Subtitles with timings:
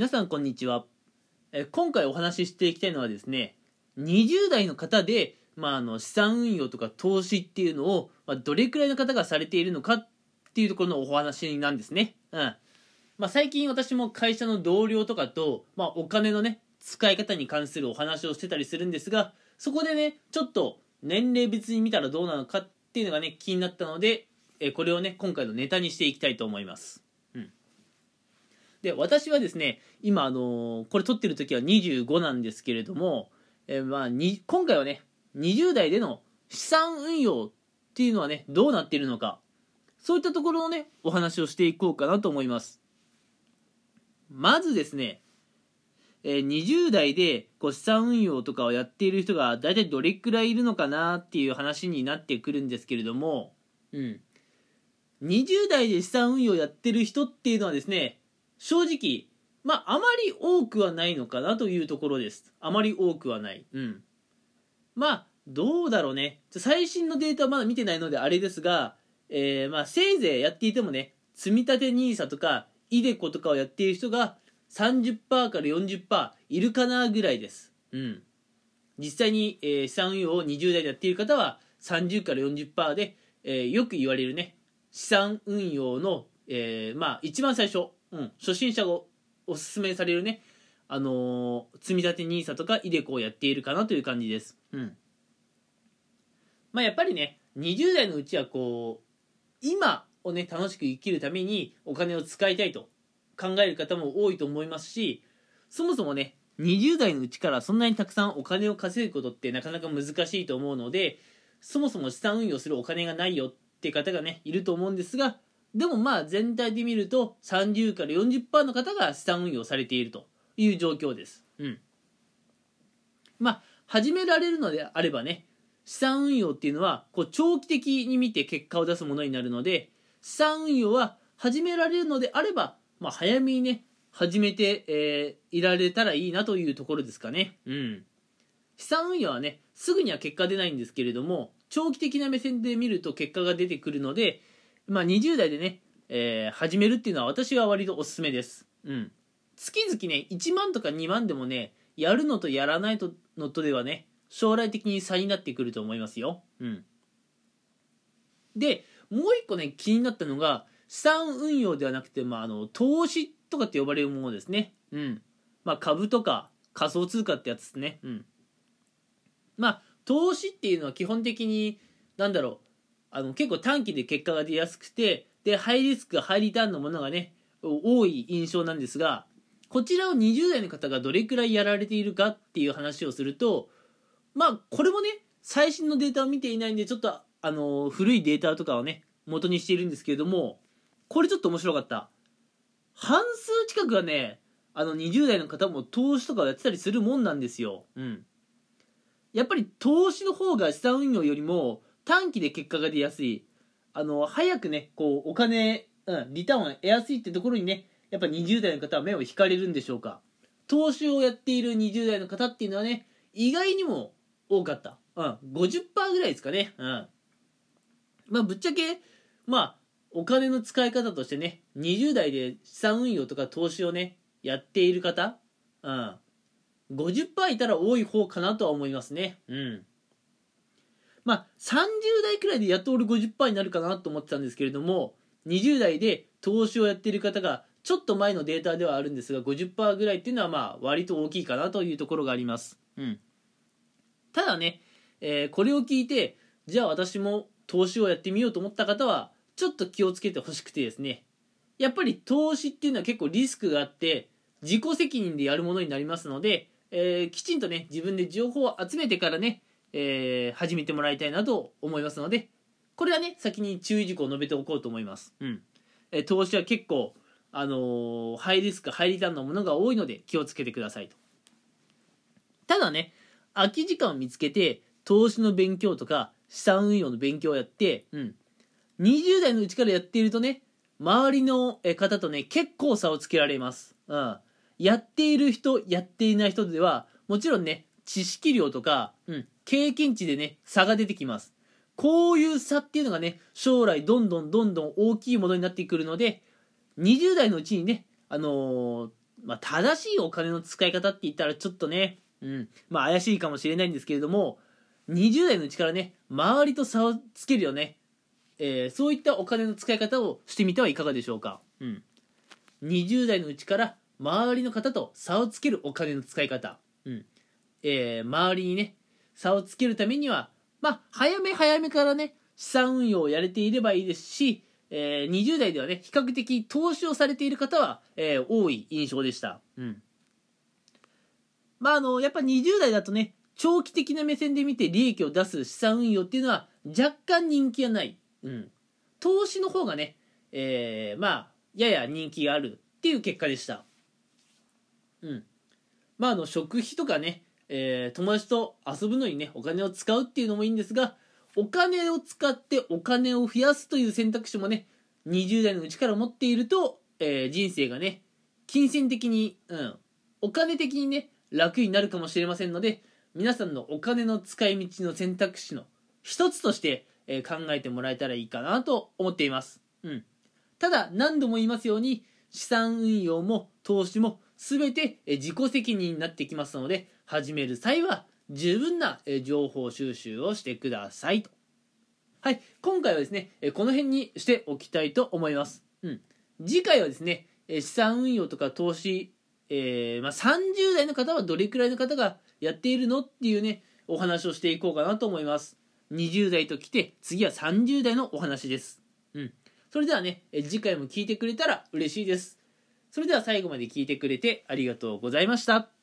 [0.00, 0.86] 皆さんこんにちは。
[1.52, 3.54] え今回お話ししていきたいのはですね
[3.98, 10.08] 20代の方で、まあ、あの資産運用とか投資っていうのを、まあ、どれくらいの方がされているのかっ
[10.54, 12.40] ていうところのお話なんですね、うん。
[13.18, 24.28] まあ、最近私も会社の同僚とかと、まあ、お金のね使い方に関するお話をしてたりするんですがそこでねちょっと年齢別に見たらどうなのかっていうのがね気になったので
[24.60, 27.04] えこれをね今回のネタにしていきたいと思います。
[28.82, 33.30] で私はですね今あのーこれ撮ってる時は25なんですけれども、
[33.66, 35.02] えーまあ、に今回はね
[35.36, 37.52] 20代での資産運用っ
[37.94, 39.40] ていうのはねどうなっているのか
[39.98, 42.80] そういったところをねお話をしていこうかなと思います。
[44.30, 45.22] まずですね、
[46.22, 53.52] えー20代でこう資産運用とかをやっている人が大体どれくらいいるのかなっていう話になってくるんですけれども
[53.92, 54.20] うん。
[55.22, 58.19] 20代で資産運用やってる人っていうのはですね
[58.60, 59.26] 正直、
[59.64, 62.52] まあ、あまり多くはないのかなというところです。
[62.60, 63.64] あまり多くはない。
[63.72, 64.02] うん。
[64.94, 66.42] まあ、どうだろうね。
[66.50, 68.96] 最新のデータはまだ見てないのであれですが、
[69.30, 74.36] えー、まあ、せいぜいやっていてもね、積立 NISA とか、イデコとかをやっている人が
[74.70, 77.72] 30%から40%いるかなぐらいです。
[77.92, 78.22] うん。
[78.98, 84.54] 実際に、えー、資産運用を20代でやっている方は30から40%で、えー、よく言われるね、
[84.90, 88.98] 資産運用の、えー、まあ、一番最初、うん、初心者が
[89.46, 90.42] おすすめされるね、
[90.88, 94.58] あのー、積立 NISA とか iDeCo をやっているかなという感じです。
[94.72, 94.96] うん。
[96.72, 99.04] まあやっぱりね、20代のうちはこう、
[99.60, 102.88] 今をね、楽しく生きるためにお金を使いたいと
[103.38, 105.22] 考える方も多いと思いますし、
[105.68, 111.20] そもそもね、20代のうちからそんなにたくさんお金を稼ぐことってなかなか難しいと思うので、
[111.60, 115.36] そもそも資産運用するお金がないよって方がね、いると思うんですが、
[115.74, 120.26] でもまあ全体で見ると30から40%の方が資産運用されていると
[120.56, 121.44] いう状況です。
[121.58, 121.78] うん。
[123.38, 125.46] まあ始められるのであればね
[125.84, 137.58] 資産運用っていうのはこう長期的に見て結果を出すものになるので資産運用は始められるのであれば、まあ、早めにね始めて、えー、いられたらいいなというところですかね。
[137.64, 138.04] うん。
[138.76, 144.42] 資産運用はねすぐには結果出ないんですけれども長期的な目線で見ると結果が出てくるので
[144.90, 148.66] まあ、20代でね、えー、始めるっていうのは私は割とおすすめです。
[148.84, 149.12] うん。
[149.54, 152.98] 月々ね、1万とか2万でもね、やるのとやらない
[153.38, 156.42] のとではね、将来的に差になってくると思いますよ。
[156.58, 156.84] うん。
[158.56, 164.74] で、もう一個ね、気になったのが、資産運用ではなくて、まあ、あの、投資とかって呼ばれるものですね。
[164.90, 165.22] うん。
[165.62, 168.00] まあ、株とか仮想通貨ってやつですね。
[168.02, 168.24] うん。
[169.56, 171.78] まあ、投資っていうのは基本的に、
[172.16, 172.69] なんだろう、
[173.10, 179.26] あの結構短期で結果が出やすくてでハイリスクハイリターンのものがね多い印象なんですが
[179.68, 183.68] こちらを20代の方がどれくらいやられているかっていう話をすると
[184.34, 185.08] まあこれもね
[185.42, 190.60] 最新のデータを見ていないんでちょっとあの古いデータとかをね元にしているんですけれども
[191.08, 192.10] これちょっと面白かった。
[192.94, 194.40] 半数近くがね
[194.74, 197.86] あの20代の方も投資とかをやってたりするもんなんですよ。
[197.96, 198.24] うん。
[199.32, 203.46] やっぱり投資の方が資産運用よりも短期で結果が出やすい。
[203.92, 210.20] あの早くねこうお金、うん、リターンを得やすいってところにねやっぱ20代の方は目を引かれるんでしょうか。
[210.66, 214.12] 投資をやっている20代の方っていうのはね意外にも
[214.48, 217.08] 多かった、うん、50%ぐらいですかね、うん、
[218.28, 219.00] まあぶっちゃけ
[219.46, 219.76] まあ
[220.12, 225.38] お金の使い方としてね20代で資産運用とか投資をねやっている方、
[225.82, 226.16] うん、
[226.92, 229.40] 50%いたら多い方かなとは思いますね。
[229.48, 229.86] うん。
[231.24, 231.86] まあ、30
[232.22, 235.14] 代くらいでやっと俺50%になるかなと思ってたんですけれども、
[235.46, 242.78] 20代で投資をやっている方が、ちょっと前のデータではあるんですが、50%ぐらいっていうのはまあ、割と大きいかなというところがあります。
[242.96, 243.18] うん。
[244.32, 244.80] ただね、
[245.20, 246.36] えー、これを聞いて、
[246.66, 251.24] じゃあ私も投資をやってみようと思った方は、ちょっと気をつけてほしくてですね、
[251.78, 254.28] やっぱり投資っていうのは結構リスクがあって、
[254.62, 259.62] 自己責任でやるものになりますので、えー、きちんとね、自分で情報を集めてからね、
[259.92, 262.48] えー、始めてもらいたいなと思いますので、
[262.96, 265.34] これはね、先に注意事項を述べておこうと思います。
[265.40, 265.62] うん。
[266.12, 267.14] えー、投資は結構、
[267.52, 271.16] あのー、ハイリスク、ハイリターンのものが多いので気をつけてくださいと。
[272.66, 273.12] ただね、
[273.54, 278.34] 空き時間を見つけて、投資の勉強とか、資産運用の勉強をやって、うん。
[279.00, 280.62] 20代のうちからやっているとね、
[281.00, 283.96] 周りの方とね、結構差をつけられます。
[284.08, 284.38] うん。
[284.78, 291.54] やっている人、やっていない人では、もちろんね、知識量とか、うん、経験値でね、差が出てきます。
[291.94, 296.42] こういう差っていうのがね、将来どんどんどんどん大きいものになってくるので、
[296.98, 299.10] 20代のうちにね、あのー、
[299.44, 304.58] まあ、正しいお金の使い方って言ったらちょっとね、うんまあ、怪しいかもしれないんですけれども
[305.08, 307.96] 20代のうちからね周りと差をつけるよね、
[308.58, 312.02] えー、そういったお金の使い方をしてみてはいかがでしょうか、うん、
[312.84, 317.24] 20代のうちから周りの方と差をつけるお金の使い方、うん。
[317.82, 318.94] えー、周りにね
[319.40, 320.50] 差をつけるためには
[320.80, 329.60] まあ早め早めからね資産運用をやれていればいいですしえー、20代ではね、比較的投資をされている方は、えー、多い印象でした。
[329.78, 330.02] うん。
[331.78, 338.18] まあ、あの、やっぱ20代だとね、長期的な目線で見て利益を出す資産運用っていうのは若干人気がない。
[338.42, 338.70] うん。
[339.20, 340.16] 投資の方がね、
[340.50, 343.84] えー、まあ、やや人気があるっていう結果でした。
[345.22, 345.44] うん。
[346.18, 351.14] まあ、あの、食費とかね、えー、友達と遊ぶのにね、お金を使うっていうのもいいんですが、
[351.56, 354.86] お金を使ってお金を増やすという選択肢もね
[355.26, 358.22] 20代のうちから持っていると、えー、人生がね
[358.66, 359.96] 金銭的に、うん、
[360.42, 363.02] お金的にね楽になるかもしれませんので
[363.34, 365.84] 皆さんのお金の使い道の選択肢の
[366.22, 370.24] 一つとして、えー、考えてもらえたらいいかなと思っています、うん、
[370.78, 381.50] ただ何度も言いますように資産運用も投資も全て自己責任になってきますので始める際は十分な情報収集をしてくださいと。
[382.40, 385.84] はい、今回はですね、この辺にしておきたいと思います。
[386.02, 386.20] うん。
[386.66, 389.32] 次回はですね、資産運用とか投資、
[389.68, 395.78] えー、まあ、30代の方はどれくらいの方がやっているのっていうね、お話をしていこうかなと思います。
[396.10, 399.00] 20代と来て、次は30代のお話です。
[399.34, 399.52] うん。
[399.92, 402.58] それではね、次回も聞いてくれたら嬉しいです。
[403.12, 405.99] それでは最後まで聞いてくれてありがとうございました。